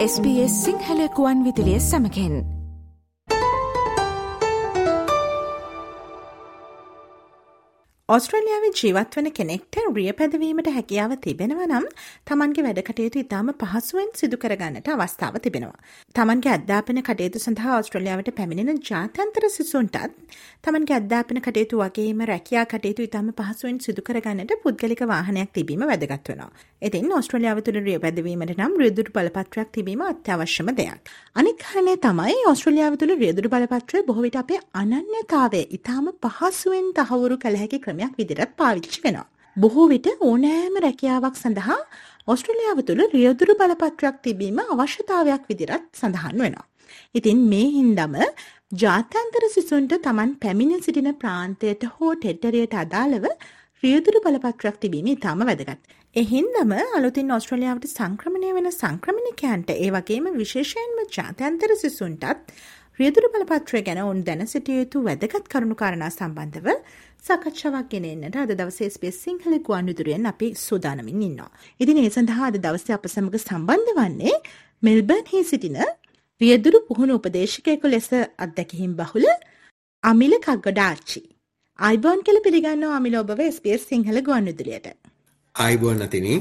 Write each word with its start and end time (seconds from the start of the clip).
SBS 0.00 0.52
සිංහලකුවන් 0.64 1.44
විදිලිය 1.44 1.80
සමකෙන් 1.80 2.59
ඔස්ට්‍රලියාවේ 8.10 8.70
ජීවත් 8.72 9.16
වන 9.16 9.26
කෙනෙක්ට 9.30 9.76
රිය 9.96 10.12
පැදවීමට 10.20 10.68
හැකියාව 10.76 11.12
තිබෙනව 11.24 11.60
නම් 11.64 11.84
තමන්ගේ 12.28 12.62
වැඩ 12.66 12.80
කටයුතු 12.88 13.20
ඉතාම 13.20 13.50
පහසුවෙන් 13.60 14.08
සිදු 14.20 14.36
කරගන්නට 14.36 14.88
අවස්ථාව 14.94 15.36
තිබෙනවා. 15.44 15.76
තමන්ගේ 16.14 16.52
අධ්‍යාපන 16.54 16.98
කටයුතු 17.08 17.42
සඳහා 17.44 17.76
ඔස්ට්‍රලියාවට 17.76 18.30
පැමිණෙන 18.38 18.80
ජාත්‍යන්තර 18.88 19.46
සිසුන්ටත් 19.48 20.16
තමන්ගේ 20.64 20.96
අධ්‍යාපන 20.96 21.38
කටයුතු 21.40 21.78
වගේම 21.82 22.24
රැකියා 22.32 22.64
කටයුතු 22.64 23.06
ඉතාම 23.08 23.28
පහසුවෙන් 23.32 23.78
සිදු 23.86 24.02
කරගන්නට 24.02 24.56
පුද්ගලික 24.64 25.04
වාහනයක් 25.06 25.52
තිබීම 25.52 25.86
වැදගත් 25.86 26.32
වෙනවා. 26.32 26.50
ඉතින් 26.82 27.12
ඔස්ට්‍රලියාව 27.12 27.62
තුළ 27.62 27.80
රිය 27.80 28.00
පැදවීමට 28.00 28.54
නම් 28.56 28.76
රියදුරු 28.82 29.14
බලපත්‍රයක් 29.16 29.70
තිබීම 29.70 30.04
අත්‍යවශ්‍යම 30.08 30.74
දෙයක්. 30.74 31.14
අනික් 31.36 31.64
හනේ 31.70 31.96
තමයි 32.00 32.36
ඔස්ට්‍රලියාව 32.48 32.98
තුළ 32.98 33.14
රියදුරු 33.22 33.54
බලපත්‍රය 33.54 34.04
බොහොවිට 34.10 34.42
අපේ 34.42 34.60
අනන්‍යතාවය 34.74 35.64
ඉතාම 35.78 36.12
පහසුවෙන් 36.20 36.92
තහවුරු 36.98 37.38
කළ 37.38 37.62
හැකි 37.62 37.80
ක්‍රම 37.80 37.99
ක්‍රමයක් 38.00 38.16
විදිරත් 38.18 38.56
පාවිච්චි 38.56 39.00
වෙනවා. 39.04 39.26
බොහෝ 39.56 39.86
විට 39.88 40.06
ඕනෑම 40.20 40.74
රැකියාවක් 40.78 41.36
සඳහා 41.36 41.78
ඔස්ට්‍රලියාව 42.26 42.80
තුළ 42.82 43.02
රියදුරු 43.14 43.54
බලපත්‍රයක් 43.54 44.16
තිබීම 44.22 44.58
අවශ්‍යතාවයක් 44.64 45.44
විදිරත් 45.50 45.86
සඳහන් 45.94 46.36
වෙනවා. 46.38 46.66
ඉතින් 47.14 47.38
මේ 47.44 47.68
හින්දම 47.70 48.16
ජාත්‍යන්තර 48.74 49.44
සිසුන්ට 49.48 49.94
තමන් 50.00 50.34
පැමිණ 50.38 50.82
සිටින 50.82 51.10
ප්‍රාන්තයට 51.14 51.88
හෝ 51.92 52.12
ටෙට්ටරයට 52.16 52.76
අදාළව 52.76 53.26
රියදුරු 53.82 54.24
බලපත්‍රයක් 54.26 54.76
තිබීම 54.78 55.08
ඉතාම 55.08 55.42
වැදගත්. 55.42 55.80
එහින්දම 56.16 56.72
අලුතින් 56.90 57.32
ඔස්ට්‍රලියාවට 57.32 57.88
සංක්‍රමණය 57.90 58.50
වෙන 58.54 58.68
සංක්‍රමණිකයන්ට 58.72 59.70
ඒ 59.76 59.90
වගේම 59.90 60.30
විශේෂයෙන්ම 60.34 61.00
ජාත්‍යන්තර 61.10 61.76
සිසුන්ටත් 61.76 62.54
රියදුරු 62.98 63.28
බලපත්‍රය 63.34 63.80
ගැන 63.82 63.98
ඔවුන් 63.98 64.18
දැන 64.24 64.42
සිටිය 64.46 64.80
යුතු 64.80 65.00
වැදගත් 65.04 65.46
කරුණු 65.48 65.76
කාරණා 65.76 66.10
සම්බන්ධව 66.10 66.66
සාකච්ඡාවක් 67.24 67.88
ගෙනෙන්නට 67.92 68.36
අද 68.36 68.52
දවසේ 68.52 68.88
SBS 68.88 69.16
සිංහල 69.24 69.54
ගුවන් 69.66 69.88
විදුලියෙන් 69.90 70.26
අපි 70.26 70.46
සූදානමින් 70.58 71.22
ඉන්නවා. 71.22 71.50
ඉතින් 71.80 71.98
ඒ 71.98 72.10
සඳහා 72.10 72.46
අද 72.46 72.56
දවසේ 72.58 72.94
අප 72.96 73.04
සමග 73.08 73.40
සම්බන්ධ 73.40 73.90
වන්නේ 73.98 74.36
මෙල්බර්න්හි 74.82 75.42
සිටින 75.44 75.76
රියදුරු 76.40 76.80
පුහුණු 76.88 77.18
උපදේශකයෙකු 77.20 77.92
ලෙස 77.94 78.08
අත්දැකීම් 78.38 78.94
බහුල 79.00 79.26
අමිල 80.04 80.34
කග්ගඩාච්චි. 80.38 81.22
අයිබෝන් 81.78 82.24
කළ 82.26 82.40
පිළිගන්නවා 82.46 82.96
අමිල 82.96 83.18
ඔබව 83.22 83.42
SBS 83.48 83.84
සිංහල 83.90 84.22
ගුවන් 84.22 84.50
විදුලියට. 84.50 84.88
අයිබෝන් 85.54 86.02
අතිනි 86.02 86.34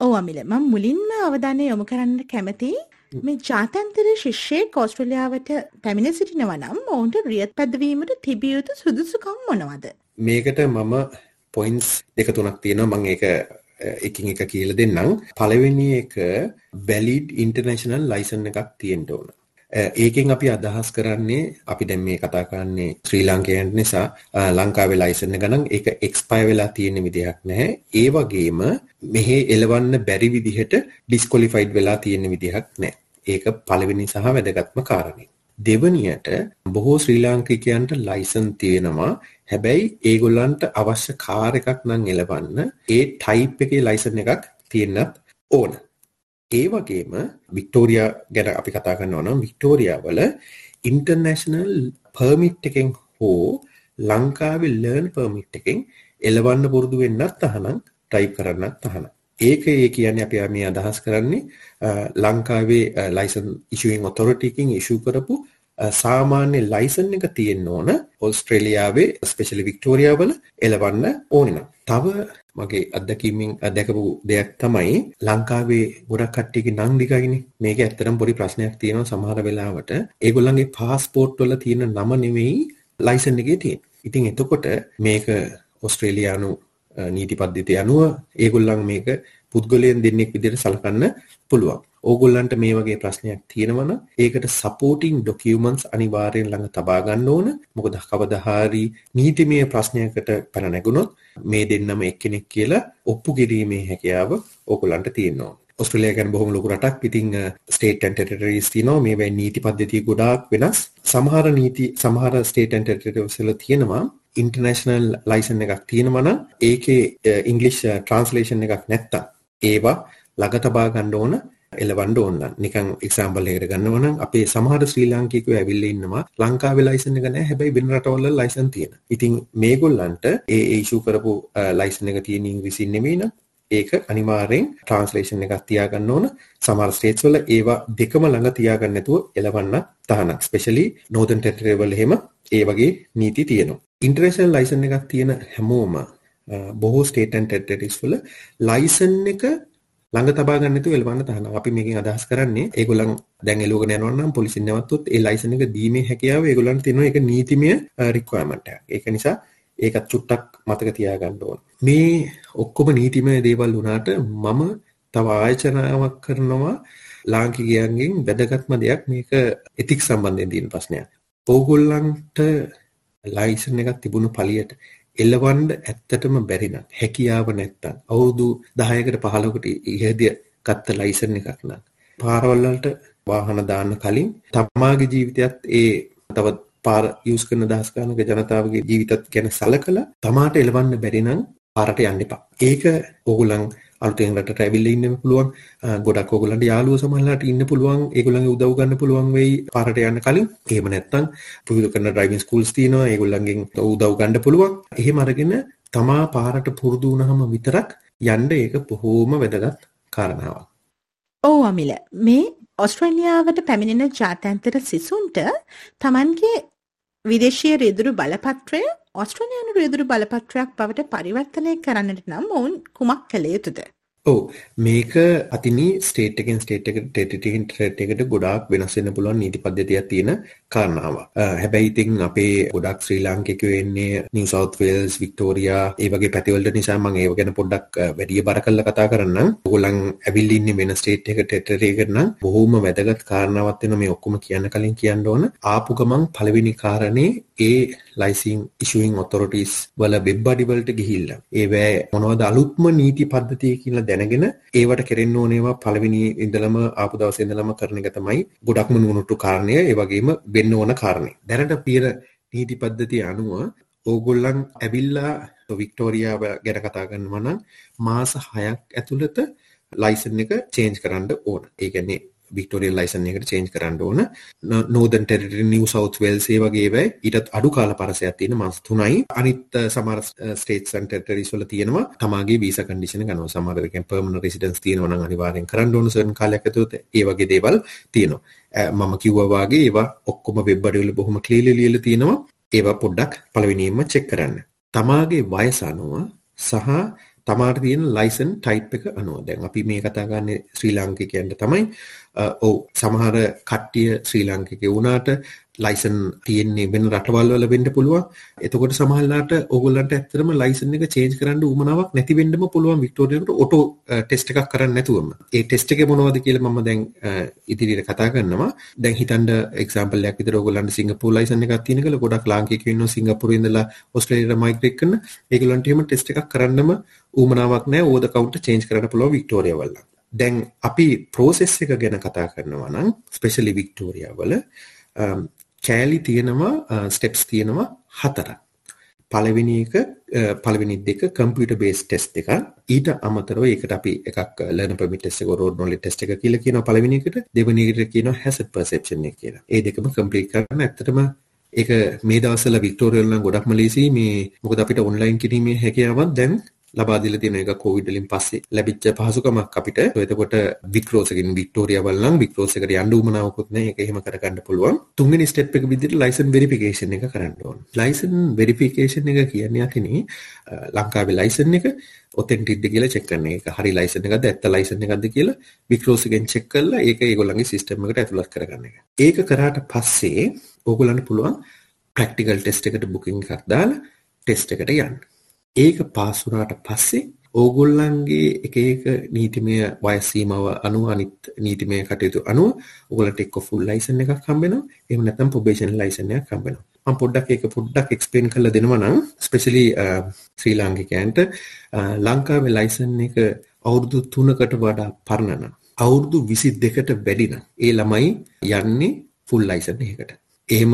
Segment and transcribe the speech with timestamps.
[0.00, 2.72] ඔව් අමිල මම මුලින්ම අවධානය යොමු කරන්න කැමති
[3.22, 5.52] මේ ජාතන්තර ශිෂ්‍යයෙක් ඕස්ට්‍රලියාවට
[5.84, 9.86] පැමිණ සිටිනවා නම් ඔවුන්ට රියත් පැදවීමට තිබිය යුතු සුදුසුකම් මොනවද?
[10.18, 10.94] මේකට මම
[11.54, 13.22] පොයින්ස් දෙක තුනක් තියෙනවා මම ඒක
[14.02, 15.20] එකින් එක කියලා දෙන්නම්.
[15.34, 16.14] පළවෙනි එක
[16.88, 19.28] වැලිඩ් ඉන්ටර්නැෂනල් ලයිසන් එකක් තියෙන්න ඕන.
[19.72, 24.06] ඒකෙන් අපි අදහස් කරන්නේ අපි දැන් මේ කතා කරන්නේ ශ්‍රී ලාංකේයන් නිසා
[24.52, 27.80] ලංකාවේ ලයිසන් එක ගණන් ඒක එක්ස්පයර් වෙලා තියෙන විදිහක් නැහැ.
[27.94, 28.60] ඒ වගේම
[29.14, 30.74] මෙහි එලවන්න බැරි විදිහට
[31.08, 32.98] ඩිස්කොලිෆයිඩ් වෙලා තියෙන විදිහක් නැහැ.
[33.26, 35.28] ඒක පළවෙනි සහ වැදගත්ම කාරණේ.
[35.58, 36.28] දෙවනියට
[36.66, 39.12] බොහෝ ශ්‍රී ලාංකිකයන්ට ලයිසන් තියෙනවා.
[39.50, 42.58] හැබැයි ඒගොල්ලන්ට අවශ්‍ය කාර් එකක් නම් එලවන්න
[42.88, 45.14] ඒ ටයිප් එකේ ලයිසන් එකක් තියෙන්නත්
[45.50, 45.72] ඕන.
[46.50, 47.12] ඒ වගේම
[47.50, 50.20] වික්ටෝරියා ගැන අපි කතා කරනවා නම් වික්ටෝරියා වල
[50.84, 51.74] ඉන්ටර්නැෂනල්
[52.14, 53.62] පර්මිට් එකෙන් හෝ
[53.98, 55.78] ලංකාවේ ලර්න් පර්මිට් එකෙන්
[56.22, 57.78] එලවන්න පුරුදු වෙන්නත් තහනම්
[58.10, 59.15] ටයිප් කරන්නත් තහනම්.
[59.40, 61.42] ඒක ඒ කියන්නේ අපි මේ අදහස් කරන්නේ
[62.16, 65.34] ලංකාවේ ලයිසන් ඉෂුවින් ඔතොරිටි එකකින් ඉෂු කරපු
[65.78, 67.88] සාමාන්‍ය ලයිසන් එක තියෙන්න ඕන
[68.20, 70.32] ඕස්ට්‍රේලියාවේ ස්පෙෂලි වික්ටෝරියා වල
[70.62, 71.66] එලවන්න ඕනේ නම්.
[71.86, 72.04] තව
[72.56, 77.44] මගේ අත්දැකීමෙන් දැකපු දෙයක් තමයි ලංකාවේ ගොඩක් කට්ටියගේ නම් දිගයිනේ.
[77.60, 79.90] මේක ඇත්තටම පොඩි ප්‍රශ්නයක් තියෙනවා සමහර වෙලාවට.
[80.22, 82.56] ඒගොල්ලන්ගේ પાස්පෝර්ට් වල තියෙන නම නෙවෙයි
[83.00, 83.80] ලයිසන් එකේ තියෙන.
[84.04, 84.66] ඉතින් එතකොට
[84.98, 85.26] මේක
[85.82, 86.50] ඕස්ට්‍රේලියානු
[87.16, 88.02] නීති පද්ධතිය අනුව
[88.44, 89.06] ඒගොල්ලන් මේක
[89.54, 91.04] පුද්ගලයන් දෙන්නෙක් විදිහට සලකන්න
[91.50, 91.82] පුළුවන්.
[92.04, 97.46] ඕගොල්ලන්ට මේ වගේ ප්‍රශ්නයක් තියෙනවනම් ඒකට සපෝටිං ඩොකියුමන්ට්ස් අනිවාර්යෙන් ළඟ තබා ගන්න ඕන.
[97.76, 98.82] මොකද කවදා හරි
[99.18, 101.14] නීතිමය ප්‍රශ්නයකට පැන නැගුණොත්
[101.44, 104.30] මේ දෙන්නම එක්කෙනෙක් කියලා ඔප්පු කිරීමේ හැකියාව
[104.66, 105.54] ඕගොල්ලන්ට තියෙනවා.
[105.80, 107.02] ඔස්ට්‍රේලියාව ගැන බොහොම ලොකු රටක්.
[107.08, 107.32] ඉතින්
[107.74, 109.04] ස්ටේට් ඇන්ඩ් ටෙරිටරිස් තියෙනවා.
[109.06, 110.78] මේවැයි නීති පද්ධති ගොඩාක් වෙනස්.
[111.12, 114.04] සමහර නීති සමහර ස්ටේට් ඇන්ඩ් ටෙරිටරිස් වල තියෙනවා
[114.36, 117.02] ඉන්ටර්නැෂනල් ලයිසන් එකක් තියෙනවා නම් ඒකේ
[117.52, 119.28] ඉංග්ලිෂ් ට්‍රාන්ස්ලේෂන් එකක් නැත්තම්
[119.62, 119.96] ඒවා
[120.38, 121.38] ළඟ තබා ගන්න ඕන
[121.74, 127.18] එලවන්න ඕන නිකන් එක්සාම්පල් එකකට ගන්නවා නම් අපේ සමහර ශ්‍රී ලාංකිකයෝ ඇවිල්ලා ඉන්නවා ලංකාවේ ලයිසන්
[127.20, 129.00] එක නැහැ හැබැයි වෙන රටවල ලයිසන් තියෙනවා.
[129.10, 131.34] ඉතින් මේගොල්ලන්ට ඒ ඉෂු කරපු
[131.80, 133.32] ලයිසන් එක තියෙන ඉංග්‍රීසියෙන් නෙමෙයි නම්
[133.70, 136.30] ඒක අනිවාර්යෙන් ට්‍රාන්ස්ලේෂන් එකක් තියාගන්න ඕන.
[136.62, 140.38] සමහර ස්ටේට්ස් වල ඒවා දෙකම ළඟ තියාගන්න නැතුව එලවන්න තහනම්.
[140.40, 142.16] ස්පෙෂලි නෝර්දන් ටෙරිටරි වල එහෙම
[142.52, 143.85] ඒ වගේ නීති තියෙනවා.
[144.02, 145.94] ඉන්ටර්නැෂනල් ලයිසන් එකක් තියෙන හැමෝම
[146.82, 148.14] බොහෝ ස්ටේට් ඇන්ඩ් ටෙරිටරිස් වල
[148.60, 149.44] ලයිසන් එක
[150.12, 151.56] ළඟ තබා ගන්න නැතුව එලවන්න තහනම්.
[151.58, 156.04] අපි මේකෙන් අදහස් කරන්නේ ඒගොල්ලන් දැන් එලවගෙන යනවා නම් පොලිසියෙන් නැවතුත් ඒ ලයිසන් එක දීමේ
[156.10, 157.08] හැකියාව ඒගොල්ලන්ට තියෙනවා.
[157.08, 157.70] ඒක නීතිමය
[158.16, 158.82] රික්වයර්මන්ට් එකක්.
[158.88, 159.36] ඒක නිසා
[159.78, 161.58] ඒකත් චුට්ටක් මතක තියාගන්න ඕන.
[161.82, 164.08] මේ ඔක්කොම නීතිමය දේවල් වුණාට
[164.44, 164.62] මම
[165.14, 166.74] තව ආයෝජනාවක් කරනවා
[167.32, 169.30] ලාංකිකයන්ගෙන් වැදගත්ම දෙයක් මේක
[169.82, 171.08] එතික් සම්බන්ධයෙන් තියෙන ප්‍රශ්නයක්.
[171.46, 172.38] ඕගොල්ලන්ට
[173.28, 174.72] ලයිසන් එකක් තිබුණු පළියට
[175.18, 180.32] එලවන්න ඇත්තටම බැරි නම් හැකියාව නැත්තම් අවුරුදු 10කට 15කට ඉහළිය
[180.66, 181.82] ගත්ත ලයිසන් එකක් නම්
[182.18, 182.94] පාරවල් වලට
[183.26, 185.90] වාහන දාන්න කලින් තමාගේ ජීවිතයත් ඒ
[186.30, 191.40] තව පාර යූස් කරන දහස් ගානක ජනතාවගේ ජීවිතත් ගැන සලකලා තමාට එලවන්න බැරි නම්
[191.76, 192.40] පාරට යන්න එපා.
[192.60, 192.82] ඒක
[193.26, 193.64] ඕගොල්ලන්
[194.00, 195.48] අලුතෙන් රටට ඇවිල්ලා ඉන්න පුළුවන්.
[196.06, 198.02] ගොඩක් ඕගොල්ලන්ට යාළුවෝ සමහරලාට ඉන්න පුළුවන්.
[198.12, 200.48] ඒගොල්ලන්ගේ උදව් ගන්න පුළුවන් වෙයි පාරට යන්න කලින්.
[200.70, 201.30] එහෙම නැත්නම්
[201.66, 203.08] පුරුදු කරන ඩ්‍රයිවිං ස්කූල්ස් තියෙනවා.
[203.08, 204.78] ඒගොල්ලන්ගෙන් උදව් ගන්න පුළුවන්.
[204.98, 205.54] එහෙම අරගෙන
[205.92, 210.68] තමා පාරට පුරුදු වුණාම විතරක් යන්න ඒක බොහෝම වැදගත් කාරණාවක්.
[211.44, 211.92] ඔව් අමිල
[212.26, 212.46] මේ
[212.78, 215.38] ඔස්ට්‍රේලියාවට පැමිණෙන ජාත්‍යන්තර සිසුන්ට
[216.02, 216.56] තමන්ගේ
[217.24, 218.82] විදේශීය රියදුරු බලපත්‍රය
[219.22, 223.78] ඔස්ට්‍රේලියානු රියදුරු බලපත්‍රයක් බවට පරිවර්තනය කරන්නට නම් ඔවුන් කුමක් කළ යුතුද?
[224.26, 224.38] ඔව්
[224.76, 225.12] මේක
[225.56, 230.30] අතිනි ස්ටේට් එකෙන් ස්ටේට් එකට ටෙරිටරියෙන් ටෙරිටරි එකට ගොඩාක් වෙනස් වෙන්න පුළුවන් නීති පද්ධතියක් තියෙන
[230.74, 231.28] කාරණාවක්.
[231.60, 236.98] හැබැයි ඉතින් අපේ ගොඩක් ශ්‍රී ලාංකිකයෝ එන්නේ නිව් සවුත් වේල්ස් වික්ටෝරියා ඒ වගේ පැතිවලට නිසා
[236.98, 239.52] මම ඒව ගැන පොඩ්ඩක් වැඩි බර කරලා කතා කරන්නම්.
[239.64, 244.40] ඕගොල්ලන් ඇවිල්ලා ඉන්නේ වෙන ස්ටේට් එකකට ටෙරිටරි එකට නම් බොහොම වැදගත් කාරණාවක් වෙනවා මේ ඔක්කොම
[244.46, 245.46] කියන්න කලින් කියන්න ඕන.
[245.74, 247.30] ආපු ගමන් පළවෙනි කාරණේ
[247.68, 247.80] ඒ
[248.16, 254.46] ලයිසින් ඉෂුවින් ඔතොරිටිස් වල වෙබ් අඩි වලට ගිහිල්ලා ඒවැ මොනවද අලුත්ම නීති පද්ධතිය කියලා දැනගෙන
[254.74, 259.94] ඒවට කෙරෙන්න ඕනේවා පළවෙනි ඉඳලම ආපු දවසේ ඉඳලම කරන එක තමයි ගොඩක්ම නුනුට්ටු කාරණය ඒ
[259.94, 261.36] වගේම වෙන්න ඕන කාරණේ.
[261.42, 262.04] දැනට පියර
[262.52, 263.52] නීති පද්ධතිය අනුව
[264.06, 265.32] ඕගොල්ලන් ඇවිල්ලා
[265.74, 267.58] වික්ටෝරියාව ගැන කතා කරනවා නම්
[267.98, 269.38] මාස 6ක් ඇතුළත
[269.92, 271.62] ලයිසන් එක චේන්ජ් කරන්න ඕන.
[271.76, 272.20] ඒ කියන්නේ
[272.54, 274.22] වික්ටෝරියල් ලයිසන් එකට චේන්ජ් කරන්න ඕන.
[274.88, 279.24] Northern Territory New South Wales ඒ වගේ ඒවා ඊටත් අඩු කාල පරසයක් තියෙන මාස 3යි
[279.34, 280.22] අනිත් සමහර
[280.54, 282.04] ස්ටේට්ස් ඇන්ඩ් ටෙරිටරිස් වල තියෙනවා.
[282.20, 283.52] තමාගේ වීසා කන්ඩිෂන් ගන්නවා.
[283.54, 286.94] සමහර එකෙන් පර්මනන්ට් රෙසිඩන්ස් තියෙනවා නම් අනිවාර්යෙන් කරන්න ඕන සර්න් කාලයක් ඇතුළත.
[287.14, 287.80] ඒ වගේ දේවල්
[288.12, 288.40] තියෙනවා.
[288.74, 292.38] Uh, මම කිව්වා වගේ ඒවා ඔක්කොම වෙබ් අඩවල බොහොම ක්ලීර්ලි ලියලා තියෙනවා.
[292.72, 294.58] ඒවා පොඩ්ඩක් පළවෙනියෙන්ම චෙක් කරන්න.
[294.94, 296.12] තමාගේ වයස අනුව
[296.58, 296.88] සහ
[297.46, 299.44] තමාට තියෙන ලයිසන් ටයිප් එක අනුව.
[299.46, 301.82] දැන් අපි මේ කතා කරන්නේ ශ්‍රී ලාංකිකයන්ට තමයි.
[302.60, 305.28] ඔව් සමහර කට්ටිය ශ්‍රී ලාංකිකයෝ වුණාට
[305.78, 308.24] ලයිසන් තියෙන්නේ වෙන රටවල් වල වෙන්න පුළුවන්.
[308.66, 313.82] එතකොට සමහරලාට ඕගොල්ලන්ට ඇත්තටම ලයිසන් එක චේන්ජ් කරන්න උවමනාවක් නැති වෙන්නම පුළුවන් වික්ටෝරියාවට ඔටෝ
[314.22, 315.28] ටෙස්ට් එකක් කරන්න නැතුවම.
[315.52, 317.02] ඒ ටෙස්ට් එකේ මොනවද කියලා මම දැන්
[317.68, 318.70] ඉදිරියට කතා කරනවා.
[319.02, 319.46] දැන් හිතන්න
[319.84, 324.64] එක්සැම්පල් එකක් විතර ඕගොල්ලන්ට සිංගප්පූර් ලයිසන් එකක් තියෙන කියලා ගොඩක් ලාංකිකයෝ ඉන්නවා සිංගප්පූරුවේ ඉඳලා ඕස්ට්‍රේලියාවට
[324.64, 325.14] මයිග්‍රේට් කරන.
[325.52, 326.90] ඒගොල්ලන්ට එහෙම ටෙස්ට් එකක් කරන්නම
[327.34, 328.08] උවමනාවක් නැහැ.
[328.08, 329.96] ඕවර් ද කවුන්ටර් චේන්ජ් කරන්න පුළුවන් වික්ටෝරියා වල.
[330.32, 334.54] දැන් අපි ප්‍රෝසෙස් එක ගැන කතා කරනවා නම් ස්පෙෂලි වික්ටෝරියා වල
[335.86, 337.88] කෑලි තියෙනවා ස්ටෙප්ස් තියෙනවා
[338.20, 338.58] හතරක්.
[339.30, 339.94] පළවෙනි එක
[340.62, 342.48] පළවෙනි දෙක කම්පියුටර් බේස් ටෙස්ට් එක.
[342.88, 346.86] ඊට අමතරව ඒකට අපි එකක් ලර්න් පර්මිට් ටෙස්ට් එක රෝඩ් නොලෙජ් ටෙස්ට් එක කියලා කියනවා
[346.88, 347.42] පළවෙනි එකට.
[347.52, 349.66] දෙවෙනි එකට කියනවා හැසඩ් පර්සෙප්ෂන් එක කියලා.
[349.68, 351.20] ඒ දෙකම කම්ප්ලීට් කරන්න ඇත්තටම
[351.72, 351.90] ඒක
[352.22, 356.54] මේ දවස්වල වික්ටෝරියා වල නම් ගොඩක්ම ලේසි මේ මොකද අපිට ඔන්ලයින් කිරීමේ හැකියාවක් දැන්
[356.96, 359.98] ලබා දීලා තියෙන එක කොවිඩ් වලින් පස්සේ ලැබිච්ච පහසුකමක් අපිට.
[360.16, 360.54] එතකොට
[360.94, 363.90] වික්රෝස් එකකින් වික්ටෝරියා වල නම් වික්රෝස් එකට යන්න උවමනාවකුත් නැහැ.
[363.90, 365.00] ඒක එහෙම කරගන්න පුළුවන්.
[365.16, 367.82] තුන්වෙනි ස්ටෙප් එක විදිහට ලයිසන් වෙරිෆිකේෂන් එක කරන්න ඕන.
[367.94, 370.24] ලයිසන් වෙරිෆිකේෂන් එක කියන්නේ අතිනේ
[370.92, 371.90] ලංකාවේ ලයිසන් එක
[372.34, 373.70] ඔතෙන්ටික්ද කියලා චෙක් කරන එක.
[373.70, 375.56] හරි ලයිසන් එකක්ද ඇත්ත ලයිසන් එකක්ද කියලා
[375.90, 378.96] වික්‍රෝස් එකෙන් චෙක් කරලා ඒක ඒගොල්ලන්ගේ සිස්ටම් එකට ඇතුළත් කරගන්න එක.
[379.18, 380.50] ඒක කරාට පස්සේ
[380.86, 381.60] ඕගොල්ලන්ට පුළුවන්
[382.16, 384.04] ප්‍රැක්ටිකල් ටෙස්ට් එකට බුකින් එකක් දාලා
[384.46, 385.16] ටෙස්ට් එකට යන්න.
[385.76, 387.22] ඒක පාස් වුණාට පස්සේ
[387.54, 392.68] ඕගොල්ලන්ගේ එක එක නීතිමය වයස් සීමාව අනුව අනිත් නීතිමය කටයුතු අනුව
[393.10, 394.82] ඔයගොල්ලන්ට එක්ක ෆුල් ලයිසන් එකක් හම්බ වෙනවා.
[395.08, 396.84] එහෙම නැත්නම් ප්‍රොබේෂන් ලයිසන් එකක් හම්බ වෙනවා.
[397.06, 399.84] මම පොඩ්ඩක් ඒක පොඩ්ඩක් එක්ස්ප්ලেইন කරලා දෙනවා නම් ස්පෙෂලි
[400.58, 401.38] ශ්‍රී ලාංකිකයන්ට
[402.20, 403.36] ලංකාවේ ලයිසන් එක
[403.84, 408.30] අවුරුදු 3කට වඩා පරණ නම් අවුරුදු 22කට වැඩි නම් ඒ ළමයි
[408.72, 409.12] යන්නේ
[409.48, 410.32] ෆුල් ලයිසන් එකකට.
[410.68, 410.92] එහෙම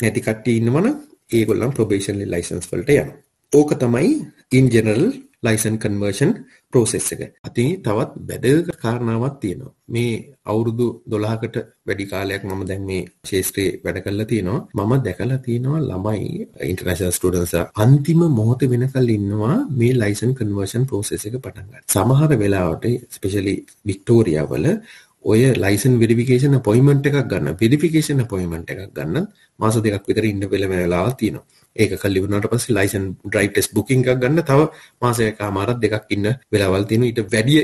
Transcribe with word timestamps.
නැති 0.00 0.20
කට්ටිය 0.20 0.56
ඉන්නවනම් 0.60 0.96
ඒගොල්ලන් 1.30 1.76
ප්‍රොබේෂන් 1.76 2.24
ලයිසන්ස් 2.26 2.70
වලට 2.70 2.96
යනවා. 2.96 3.18
ඕක 3.52 3.70
තමයි 3.74 4.10
ඉන් 4.52 4.66
ජෙනරල් 4.68 5.04
ලයිසන් 5.42 5.76
කන්වර්ෂන් 5.76 6.32
ප්‍රෝසෙස් 6.72 7.06
එක. 7.14 7.22
අතින් 7.40 7.68
තවත් 7.78 8.12
වැදගත් 8.28 8.76
කාරණාවක් 8.76 9.40
තියෙනවා. 9.40 9.72
මේ 9.88 10.12
අවුරුදු 10.46 10.86
12කට 11.08 11.56
වැඩි 11.86 12.06
කාලයක් 12.06 12.42
මම 12.44 12.62
දැන් 12.68 12.84
මේ 12.84 13.02
ශාස්ත්‍රයේ 13.24 13.80
වැඩ 13.84 13.98
කරලා 14.04 14.26
තියෙනවා. 14.26 14.60
මම 14.76 14.92
දැකලා 15.06 15.40
තියෙනවා 15.40 15.80
ළමයි 15.82 16.46
ඉන්ටර්නැෂනල් 16.64 17.12
ස්ටුඩන්ට්ස් 17.12 17.54
අන්තිම 17.76 18.22
මොහොත 18.30 18.62
වෙනකල් 18.72 19.10
ඉන්නවා 19.10 19.56
මේ 19.74 19.92
ලයිසන් 19.94 20.32
කන්වර්ෂන් 20.34 20.84
ප්‍රෝසෙස් 20.86 21.26
එක 21.26 21.38
පටන් 21.38 21.66
ගන්න. 21.66 21.86
සමහර 21.88 22.32
වෙලාවට 22.38 22.86
ස්පෙෂලි 23.10 23.54
වික්ටෝරියා 23.84 24.46
වල 24.46 24.66
ඔය 25.24 25.40
ලයිසන් 25.54 25.94
වෙරිෆිකේෂන් 26.00 26.54
අපොයින්ට්මන්ට් 26.56 27.06
එකක් 27.08 27.18
ගන්න 27.30 27.56
වෙරිෆිකේෂන් 27.56 28.20
අපොයින්ට්මන්ට් 28.20 28.70
එකක් 28.72 28.92
ගන්න 28.94 29.26
මාස 29.58 29.76
දෙකක් 29.78 30.06
විතර 30.08 30.24
ඉන්න 30.24 30.44
වෙලාවක් 30.50 31.16
තියෙනවා. 31.18 31.44
ඒක 31.76 31.92
කල්ලි 31.94 32.22
වුණාට 32.22 32.48
පස්සේ 32.48 32.74
ලයිසන් 32.74 33.04
ඩ්‍රයිව් 33.24 33.50
ටෙස්ට් 33.50 33.74
බුකින් 33.74 34.00
එකක් 34.02 34.20
ගන්න 34.22 34.42
තව 34.42 34.60
මාසයකමාරක් 35.02 35.78
දෙකක් 35.78 36.08
ඉන්න 36.10 36.26
වෙලාවල් 36.52 36.84
තියෙනවා 36.84 37.10
ඊට 37.10 37.20
වැඩි 37.28 37.56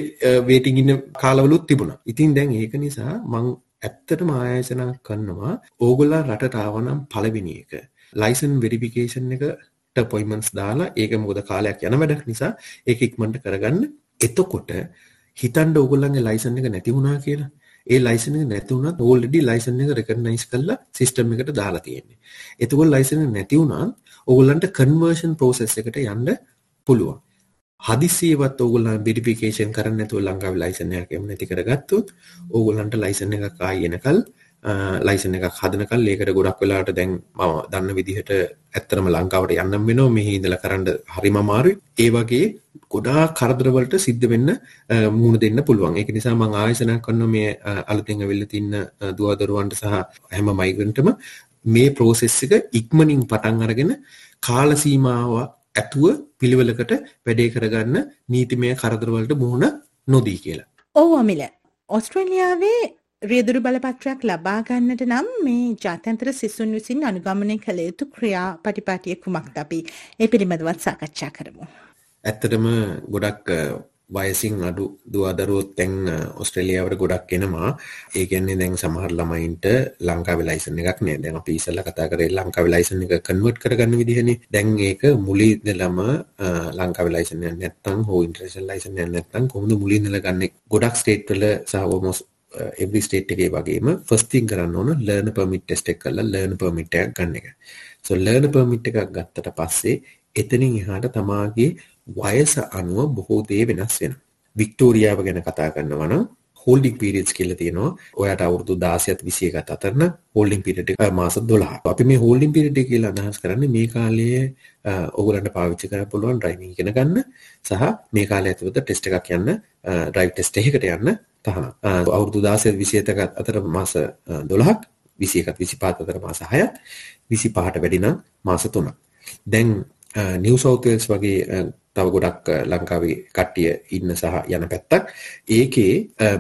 වේටින් 0.49 0.81
ඉන්න 0.83 0.93
කාලවලුත් 1.15 1.65
තිබුණා. 1.67 1.99
ඉතින් 2.05 2.35
දැන් 2.37 2.53
ඒක 2.53 2.75
නිසා 2.77 3.13
මං 3.25 3.47
ඇත්තටම 3.83 4.31
ආයෝජනා 4.33 4.91
කරනවා 5.03 5.55
ඕගොල්ලෝ 5.81 6.23
රටට 6.23 6.57
ආවනම් 6.57 7.01
පළවෙනි 7.09 7.55
එක 7.63 7.73
ලයිසන් 8.15 8.53
වෙරිෆිකේෂන් 8.61 9.33
එකට 9.33 9.65
අපොයින්ට්මන්ට්ස් 9.97 10.53
දාලා 10.55 10.93
ඒක 10.95 11.13
මොකද 11.19 11.41
කාලයක් 11.51 11.83
යන 11.83 12.01
වැඩක් 12.03 12.25
නිසා 12.27 12.53
ඒක 12.87 13.01
ඉක්මනට 13.03 13.45
කරගන්න. 13.45 13.85
එතකොට 14.21 14.71
හිතන්න 15.37 15.77
ඕගොල්ලන්ගේ 15.77 16.23
ලයිසන් 16.23 16.59
එක 16.59 16.69
නැති 16.69 16.93
වුණා 16.93 17.19
කියලා 17.19 17.51
ඒ 17.87 17.99
ලයිසන් 17.99 18.37
එක 18.37 18.47
නැති 18.47 18.73
වුණත් 18.75 19.01
ඕල්රෙඩි 19.01 19.41
ලයිසන් 19.43 19.81
එක 19.83 19.93
රෙකග්නයිස් 19.99 20.47
කරලා 20.47 20.79
සිස්ටම් 20.93 21.35
එකට 21.35 21.53
දාලා 21.55 21.83
තියෙන්නේ. 21.83 22.19
එතකොට 22.59 22.91
ලයිසන් 22.91 23.23
එක 23.25 23.31
නැති 23.33 23.57
වුණත් 23.57 23.95
ඕගොල්ලන්ට 24.29 24.67
කන්වර්ෂන් 24.73 25.37
ප්‍රොසෙස් 25.37 25.79
එකට 25.79 26.01
යන්න 26.05 26.33
පුළුවන්. 26.89 27.21
හදිසියවත් 27.81 28.61
ඕගොල්ලන් 28.61 29.05
වෙරිෆිකේෂන් 29.05 29.73
කරන්න 29.73 29.99
නැතුව 29.99 30.21
ලංකාවේ 30.21 30.63
ලයිසන් 30.63 30.93
එකක් 30.95 31.13
එමු 31.13 31.27
නැති 31.27 31.47
කරගත්තොත් 31.47 32.13
ඕගොල්ලන්ට 32.51 32.97
ලයිසන් 32.97 33.37
එකක් 33.39 33.63
ආයෙ 33.63 33.91
එනකල් 33.91 34.21
ලයිසන් 34.65 35.35
එකක් 35.39 35.59
හදනකල් 35.61 36.07
ඒකට 36.13 36.33
ගොඩක් 36.39 36.61
වෙලාට 36.63 36.91
දැන් 36.99 37.13
මම 37.39 37.57
දන්න 37.73 37.97
විදිහට 37.99 38.31
ඇත්තරම 38.77 39.09
ලංකාවට 39.15 39.57
යන්නම් 39.57 39.89
වෙනවා 39.91 40.15
මෙහි 40.17 40.37
ඉඳලා 40.39 40.63
කරන්න 40.63 40.87
හරිම 41.17 41.37
අමාරුයි. 41.43 41.79
ඒ 41.99 42.11
වගේ 42.11 42.47
ගොඩාක් 42.95 43.35
කරදර 43.41 43.69
වලට 43.77 44.01
සිද්ධ 44.07 44.27
වෙන්න 44.33 44.49
මුහුණ 45.19 45.41
දෙන්න 45.45 45.61
පුළුවන්. 45.69 45.97
ඒක 45.97 46.11
නිසා 46.17 46.35
මම 46.35 46.55
ආයෝජනා 46.55 46.99
කරනවා 47.07 47.33
මේ 47.35 47.51
අලුතෙන් 47.93 48.23
ඇවිල්ලා 48.23 48.53
තින්න 48.55 48.73
දුවදරුවන්ට 49.19 49.77
සහ 49.81 49.87
හැම 50.35 50.49
මයිග්‍රන්ට්ම 50.61 51.11
මේ 51.65 51.95
ප්‍රෝසෙස් 51.99 52.39
එක 52.47 52.53
ඉක්මනින් 52.81 53.23
පටන් 53.31 53.65
අරගෙන 53.67 53.93
කාල 54.43 54.71
සීමාව 54.85 55.33
ඇතුව 55.81 56.05
පිළිවෙලකට 56.41 56.93
වැඩේ 57.27 57.53
කරගන්න 57.55 57.97
නීතිමය 58.33 58.75
කරදර 58.83 59.11
වලට 59.17 59.43
මුහුණ 59.43 59.67
නොදී 60.09 60.39
කියලා. 60.45 60.69
ඔව් 60.97 61.11
අමිල. 61.23 61.43
ඕස්ට්‍රේලියාවේ 61.91 62.85
රියදුරු 63.31 63.61
බලපත්‍රයක් 63.65 64.21
ලබා 64.29 64.61
ගන්නට 64.67 65.03
නම් 65.07 65.29
මේ 65.45 65.65
ජාත්‍යන්තර 65.85 66.29
සිසුන් 66.33 66.71
විසින් 66.77 67.03
අනුගමනය 67.09 67.57
කළ 67.65 67.81
යුතු 67.81 68.05
ක්‍රියා 68.15 68.49
පටිපාටිය 68.65 69.17
කුමක්ද 69.25 69.57
අපි 69.63 69.79
ඒ 70.21 70.29
පිළිබඳවත් 70.29 70.81
සාකච්ඡා 70.87 71.31
කරමු. 71.37 71.65
ඇත්තටම 72.25 72.67
ගොඩක් 73.15 73.51
වයසින් 74.09 74.63
අඩු 74.63 74.85
දුවදරුවොත් 75.13 75.71
තැන් 75.77 75.95
ඔස්ට්‍රලියාවට 76.37 76.99
ගොඩක් 77.03 77.33
එනවා. 77.33 77.71
ඒ 78.17 78.27
කියන්නේ 78.27 78.59
දැන් 78.61 78.77
සමහර 78.77 79.11
ළමයින්ට 79.13 79.67
ලංකාවේ 80.01 80.47
ලයිසන් 80.47 80.79
එකක් 80.83 81.01
නෑ. 81.01 81.19
දැන් 81.19 81.41
අපි 81.41 81.57
ඉස්සෙල්ලා 81.59 81.87
කතා 81.89 82.09
කරේ 82.09 82.31
ලංකාවේ 82.31 82.75
ලයිසන් 82.75 83.03
එක 83.03 83.27
කන්වර්ට් 83.29 83.61
කරගන්න 83.63 83.99
විදිහනේ. 84.01 84.39
දැන් 84.53 84.79
ඒක 84.81 85.03
මුලින් 85.27 85.53
ඉඳලම 85.57 85.99
ලංකාවේ 86.79 87.17
ලයිසන් 87.17 87.43
එක 87.43 87.59
නැත්නම් 87.59 88.07
හෝ 88.09 88.23
ඉන්ටර්නැෂනල් 88.23 88.71
ලයිසන් 88.71 88.99
එක 88.99 89.11
නැත්නම් 89.11 89.51
කොහොමද 89.53 89.79
මුලින් 89.83 90.03
ඉඳලා 90.03 90.25
ගන්න? 90.27 90.57
ගොඩක් 90.73 90.97
ස්ටේට් 90.97 91.31
වල 91.31 91.47
සහ 91.67 91.95
ඔමෝස් 91.99 92.23
Uh, 92.57 92.73
එවරි 92.79 93.01
ස්ටේට් 93.05 93.33
එකේ 93.35 93.51
වගේම 93.53 93.89
ෆස්ට් 94.01 94.31
තින් 94.33 94.47
කරන්න 94.49 94.77
ඕන 94.81 94.93
ලර්න් 94.99 95.33
පර්මිට් 95.37 95.65
ටෙස්ට් 95.65 95.91
එක 95.93 95.99
කරලා 96.01 96.25
ලර්න් 96.25 96.55
පර්මිට් 96.57 96.95
එකක් 96.95 97.13
ගන්න 97.19 97.35
එක. 97.41 97.51
සෝ 98.01 98.17
ලර්න් 98.17 98.49
පර්මිට් 98.55 98.89
එකක් 98.91 99.11
ගත්තට 99.13 99.51
පස්සේ 99.59 99.97
එතනින් 100.37 100.79
එහාට 100.79 101.11
තමාගේ 101.13 101.69
වයස 102.17 102.57
අනුව 102.73 103.13
බොහෝ 103.17 103.43
දේ 103.51 103.69
වෙනස් 103.69 104.01
වෙනවා. 104.01 104.23
වික්ටෝරියාව 104.57 105.21
ගැන 105.27 105.43
කතා 105.43 105.69
කරනවා 105.75 106.09
නම් 106.09 106.25
හෝල්ඩින් 106.67 106.97
පීරියඩ්ස් 106.99 107.35
කියලා 107.35 107.57
තියෙනවා. 107.57 107.91
ඔයාට 108.17 108.41
අවුරුදු 108.41 108.75
16ත් 108.79 109.21
21ත් 109.27 109.77
අතර 109.77 109.93
නම් 109.93 110.17
හෝල්ඩින් 110.35 110.63
පීරියඩ් 110.63 110.95
එක 110.95 111.13
මාස 111.13 111.39
12. 111.45 111.93
අපි 111.93 112.09
මේ 112.11 112.19
හෝල්ඩින් 112.25 112.53
පීරියඩ් 112.53 112.83
එක 112.83 112.91
කියලා 112.93 113.13
අදහස් 113.15 113.39
කරන්නේ 113.43 113.73
මේ 113.77 113.87
කාලයේ 113.95 114.43
ඔයගලන්ට 115.21 115.49
uh, 115.49 115.55
පාවිච්චි 115.57 115.93
කරන්න 115.93 116.11
පුළුවන් 116.11 116.41
ඩ්‍රයිවිං 116.41 116.73
ඉගෙන 116.73 116.93
ගන්න 116.97 117.25
සහ 117.65 117.87
මේ 118.13 118.27
කාලය 118.33 118.53
ඇතුළත 118.53 118.81
ටෙස්ට් 118.81 119.13
එකක් 119.13 119.33
යන්න 119.39 119.55
uh, 119.55 120.05
ඩ්‍රයිව් 120.11 120.35
ටෙස්ට් 120.35 120.63
එකකට 120.63 120.93
යන්න 120.97 121.17
තහනම්. 121.47 121.67
අවුරුදු 122.09 122.43
16 122.43 122.77
27ක 122.83 123.21
අතර 123.41 123.57
මාස 123.77 123.97
12ක් 124.51 124.83
21ත් 125.19 125.57
25ත් 125.57 126.05
අතර 126.05 126.19
මාස 126.21 126.41
6ක් 126.43 126.73
25ට 127.31 127.83
වැඩි 127.83 127.99
නම් 128.05 128.17
මාස 128.43 128.67
3ක්. 128.69 128.95
දැන් 129.47 129.69
නිව් 130.45 130.57
සවුත් 130.59 130.87
වේල්ස් 130.87 131.09
වගේ 131.13 131.65
තව 131.97 132.07
ගොඩක් 132.15 132.49
ලංකාවේ 132.71 133.17
කට්ටිය 133.33 133.69
ඉන්න 133.97 134.15
සහ 134.15 134.37
යන 134.49 134.69
පැත්තක් 134.73 135.13
ඒකේ 135.49 135.93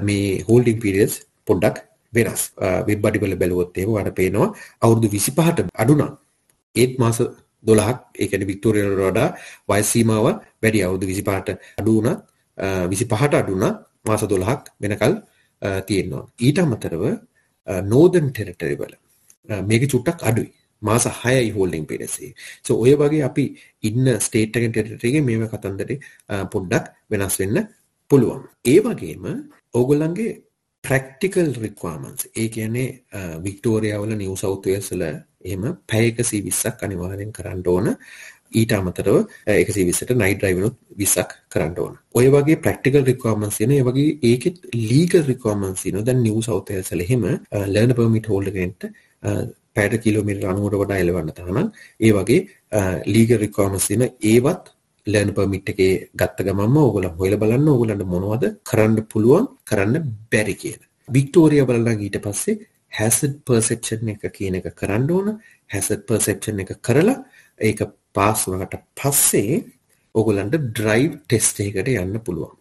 මේ 0.03 0.45
හෝල්ඩින් 0.49 0.79
පීරියඩ්ස් 0.83 1.17
පොඩ්ඩක් 1.49 1.83
වෙනස් 2.13 2.43
වෙබ් 2.89 3.09
අඩිවල 3.09 3.35
බැලුවොත් 3.41 3.79
එහෙම 3.79 3.93
වඩ 3.97 4.15
පේනවා 4.21 4.49
අවුරුදු 4.85 5.09
25ට 5.09 5.69
අඩු 5.75 5.97
නම් 5.97 6.13
ඒත් 6.75 6.99
මාස 6.99 7.21
12ක් 7.65 7.99
ඒ 8.15 8.29
කියන්නේ 8.31 8.51
වික්ටෝරියාවට 8.53 9.03
වඩා 9.03 9.29
වයස් 9.71 9.93
සීමාව 9.93 10.27
වැඩි 10.63 10.85
අවුරුදු 10.87 11.07
25ට 11.11 11.59
අඩු 11.81 11.97
වුණත් 11.97 12.21
25ට 12.93 13.35
අඩු 13.35 13.53
වුණා 13.53 13.73
මාස 14.09 14.23
12ක් 14.25 14.63
වෙනකල් 14.83 15.15
තියෙනවා 15.89 16.25
ඊට 16.47 16.63
අමතරව 16.65 17.05
නෝදන් 17.93 18.31
ටෙරිටරි 18.31 18.77
වල 18.81 18.95
මේක 19.69 19.85
චුට්ටක් 19.93 20.27
අඩුයි 20.31 20.51
මාස 20.83 21.07
6යි 21.07 21.53
හෝල්ඩින් 21.53 21.87
පීරියඩ්ස් 21.87 22.17
එක. 22.21 22.33
සෝ 22.63 22.77
ඔය 22.85 22.95
වගේ 23.01 23.23
අපි 23.29 23.45
ඉන්න 23.83 24.07
ස්ටේට් 24.21 24.57
එකෙන් 24.57 24.73
ටෙරිටරි 24.73 25.09
එකේ 25.11 25.25
මේව 25.29 25.47
කතන්දරේ 25.53 25.97
පොඩ්ඩක් 26.53 26.91
වෙනස් 27.11 27.39
වෙන්න 27.41 27.63
පුළුවන්. 28.11 28.43
ඒ 28.65 28.81
වගේම 28.81 29.25
ඕගොල්ලන්ගේ 29.75 30.33
ප්‍රැක්ටිකල් 30.85 31.49
රික්වයර්මන්ට්ස් 31.65 32.29
ඒ 32.35 32.49
කියන්නේ 32.49 32.89
වික්ටෝරියා 33.47 34.03
වල 34.03 34.15
නිව් 34.17 34.37
සවුත් 34.37 34.69
වේල්ස් 34.71 34.93
වල 34.93 35.05
එහෙම 35.47 35.65
පැය 35.91 36.13
120ක් 36.13 36.87
අනිවාර්යෙන් 36.87 37.33
කරන්න 37.33 37.63
ඕන. 37.67 37.87
ඊට 38.53 38.73
අමතරව 38.79 39.19
120ට 39.49 40.17
නයිට් 40.23 40.41
ඩ්‍රයිවිනුත් 40.41 40.77
20ක් 40.97 41.39
කරන්න 41.53 41.77
ඕන. 41.79 41.99
ඔය 42.15 42.27
වගේ 42.35 42.61
ප්‍රැක්ටිකල් 42.65 43.05
රික්වයර්මන්ට්ස් 43.11 43.59
තියෙන. 43.59 43.73
ඒ 43.73 43.87
වගේ 43.89 44.17
ඒකෙත් 44.31 44.59
ලීගල් 44.75 45.25
රික්වයර්මන්ට්ස් 45.33 45.83
තියෙනවා. 45.83 46.07
දැන් 46.09 46.23
නිව් 46.23 46.39
සවුත් 46.43 46.73
වේල්ස් 46.73 46.93
වල 46.93 47.05
එහෙම 47.07 47.27
ලර්නර් 47.67 47.97
පර්මිට් 47.99 48.31
හෝල්ඩර් 48.33 48.57
කෙනෙක්ට 48.57 48.89
පැයට 49.77 50.01
කිලෝමීටර් 50.05 50.47
90ට 50.47 50.81
වඩා 50.83 51.03
එලවන්න 51.03 51.35
තරම් 51.37 51.61
ඒ 52.01 52.15
වගේ 52.19 52.41
ලීගල් 53.15 53.45
රික්වයර්මන්ට්ස් 53.45 53.91
තියෙන 53.91 54.09
ඒවත් 54.33 54.73
ලර්න් 55.07 55.35
පර්මිට් 55.35 55.69
එකේ 55.73 55.93
ගත්ත 56.21 56.47
ගමන්ම 56.47 56.79
ඕගොල්ලෝ 56.79 57.13
හොයලා 57.21 57.43
බලන්න 57.43 57.69
ඕගොල්ලන්ට 57.73 58.09
මොනවද 58.13 58.47
කරන්න 58.71 58.97
පුළුවන් 59.13 59.47
කරන්න 59.65 60.09
බැරි 60.33 60.57
කියන. 60.63 60.81
වික්ටෝරියා 61.09 61.69
බලලා 61.69 61.95
ඊට 61.97 62.19
පස්සේ 62.25 62.57
හැසඩ් 62.93 63.37
පර්සෙප්ෂන් 63.47 64.13
එක 64.15 64.27
කියන 64.33 64.59
එක 64.61 64.69
කරන්න 64.75 65.11
ඕන. 65.11 65.29
හැසඩ් 65.71 66.03
පර්සෙප්ෂන් 66.09 66.63
එක 66.65 66.73
කරලා 66.83 67.17
ඒක 67.61 67.83
පාස් 68.13 68.47
වුණාට 68.47 68.79
පස්සේ 68.95 69.65
ඕගොල්ලන්ට 70.15 70.57
ඩ්‍රයිව් 70.71 71.19
ටෙස්ට් 71.27 71.61
එකකට 71.65 71.93
යන්න 71.95 72.17
පුළුවන්. 72.27 72.55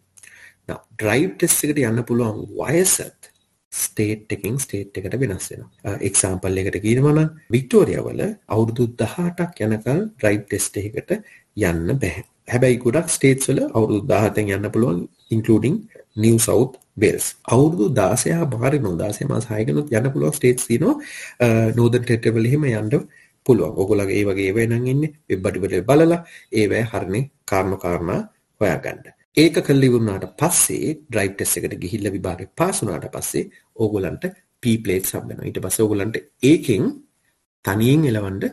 now 0.68 0.82
ඩ්‍රයිව් 0.98 1.38
ටෙස්ට් 1.38 1.66
එකට 1.66 1.82
යන්න 1.84 2.04
පුළුවන් 2.10 2.44
වයසත් 2.60 3.32
ස්ටේට් 3.72 4.32
එකින් 4.36 4.60
ස්ටේට් 4.60 5.00
එකට 5.00 5.18
වෙනස් 5.22 5.50
වෙනවා. 5.52 5.98
එක්සාම්පල් 6.10 6.62
එකකට 6.62 6.80
කියනවා 6.86 7.16
නම් 7.16 7.30
වික්ටෝරියා 7.56 8.06
වල 8.08 8.24
අවුරුදු 8.48 8.88
18ක් 9.04 9.68
යනකල් 9.68 10.06
ඩ්‍රයිව් 10.16 10.48
ටෙස්ට් 10.48 10.80
එකකට 10.84 11.12
යන්න 11.16 12.00
බෑ. 12.04 12.24
හැබැයි 12.54 12.82
ගොඩක් 12.86 13.12
ස්ටේට්ස් 13.12 13.52
වල 13.52 13.62
අවුරුදු 13.68 14.02
17න් 14.08 14.56
යන්න 14.58 14.72
පුළුවන් 14.72 15.04
ඉන්ක්ලූඩින් 15.36 15.78
නිව් 16.24 16.40
සවුත් 16.48 16.80
වෙල්ස්. 16.98 17.36
අවුරුදු 17.54 17.90
16 18.00 18.48
බාරි 18.56 18.80
නෝ 18.80 18.96
16 18.96 19.30
මාස 19.32 19.48
6කනොත් 19.52 19.92
යන්න 19.92 20.12
පුළුවන් 20.14 20.40
ස්ටේට්ස් 20.40 20.68
තියෙනවා. 20.70 20.96
නෝදර්න් 21.80 22.06
ටෙරිටරි 22.06 22.36
වල 22.38 22.50
එහෙම 22.52 22.68
යන්න 22.72 23.08
පුළුවන්. 23.46 23.76
ඕගොල්ලෝගේ 23.80 24.18
ඒ 24.20 24.26
වගේ 24.30 24.48
ඒවා 24.50 24.70
නම් 24.70 24.88
ඉන්නේ 24.94 25.12
වෙබ් 25.30 25.46
අඩිවල 25.48 25.76
බලලා 25.90 26.20
ඒවැ 26.60 26.84
හරිනේ 26.92 27.24
කාරණා 27.46 27.84
කාරණා 27.86 28.22
හොයාගන්න. 28.62 29.06
ඒක 29.38 29.58
කළා 29.68 29.90
ඉවරනාට 29.90 30.28
පස්සේ 30.42 30.98
ඩ්‍රයිව් 31.00 31.34
ටෙස්ට් 31.34 31.58
එකට 31.60 31.80
ගිහිල්ලා 31.84 32.16
විභාගේ 32.16 32.52
පාස් 32.60 32.82
වුණාට 32.82 33.08
පස්සේ 33.16 33.50
ඕගොල්ලන්ට 33.76 34.26
P 34.62 34.76
ප්ලේට්ස් 34.84 35.16
හම්බ 35.16 35.30
වෙනවා. 35.30 35.48
ඊට 35.50 35.64
පස්සේ 35.64 35.86
ඕගොල්ලන්ට 35.86 36.22
ඒකෙන් 36.44 36.86
තනියෙන් 37.66 38.06
එලවන්න 38.12 38.46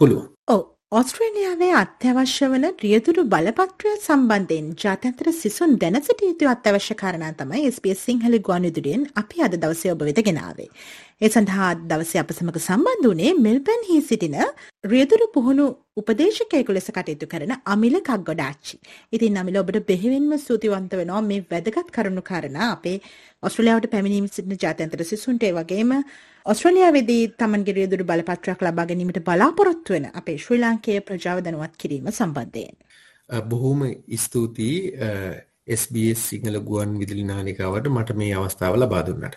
පුළුවන්. 0.00 0.28
ඔව්. 0.48 0.62
ඔස්ට්‍රේලියාවේ 0.92 1.72
අත්‍යවශ්‍ය 1.78 2.46
වන 2.50 2.62
රියදුරු 2.82 3.22
බලපත්‍රය 3.24 3.90
සම්බන්ධයෙන් 3.96 4.68
ජාත්‍යන්තර 4.74 5.26
සිසුන් 5.32 5.72
දැන 5.82 5.98
සිටිය 6.00 6.28
යුතු 6.30 6.46
අත්‍යවශ්‍ය 6.48 6.94
කාරණා 6.94 7.32
තමයි 7.34 7.64
SBS 7.70 8.04
සිංහල 8.06 8.36
ගුවන්විදුලියෙන් 8.46 9.02
අපි 9.14 9.44
අද 9.46 9.56
දවසේ 9.56 9.92
ඔබ 9.92 10.04
වෙත 10.08 10.20
ගෙනාවේ. 10.28 10.68
ඒ 11.20 11.28
සඳහා 11.28 11.68
දවසේ 11.90 12.22
අප 12.22 12.32
සමග 12.32 12.62
සම්බන්ධ 12.62 13.04
වුණේ 13.04 13.34
මෙල්බන් 13.38 13.84
හි 13.88 13.98
සිටින 14.02 14.38
රියදුරු 14.84 15.26
පුහුණු 15.36 15.66
උපදේශකයෙකු 15.96 16.72
ලෙස 16.72 16.88
කටයුතු 16.90 17.28
කරන 17.28 17.52
අමිල 17.66 17.98
කක්ගොඩාච්චි. 18.00 18.80
ඉතින් 19.12 19.36
අමිල 19.36 19.60
ඔබට 19.62 19.80
බෙහෙවින්ම 19.86 20.32
ස්තුතිවන්ත 20.38 20.92
වෙනවා 20.94 21.22
මේ 21.22 21.44
වැදගත් 21.46 21.92
කරුණු 21.92 22.24
කාරණා 22.24 22.70
අපේ 22.70 22.96
ඔස්ට්‍රේලියාවට 23.42 23.90
පැමිණීම 23.90 24.26
සිටින 24.28 24.58
ජාත්‍යන්තර 24.58 25.04
සිසුන්ට 25.04 25.42
ඒ 25.42 25.54
වගේම 25.54 25.92
ඔස්ට්‍රේලියාවේදී 26.48 27.22
තමන්ගේ 27.40 27.72
රියදුරු 27.76 28.04
බලපත්‍රයක් 28.10 28.62
ලබා 28.64 28.84
ගැනීමට 28.90 29.18
බලාපොරොත්තු 29.24 29.94
වෙන 29.94 30.06
අපේ 30.20 30.36
ශ්‍රී 30.44 30.60
ලාංකේය 30.62 31.00
ප්‍රජාව 31.08 31.42
දැනුවත් 31.44 31.74
කිරීම 31.82 32.06
සම්බන්ධයෙන්. 32.10 32.76
බොහෝම 33.50 33.82
ස්තුතියි 34.22 34.78
SBS 35.76 36.22
සිංහල 36.28 36.56
ගුවන් 36.70 36.94
විදුලි 37.00 37.24
නාලිකාවට 37.24 37.90
මට 37.90 38.16
මේ 38.20 38.30
අවස්ථාව 38.34 38.78
ලබා 38.80 39.02
දුන්නට. 39.08 39.36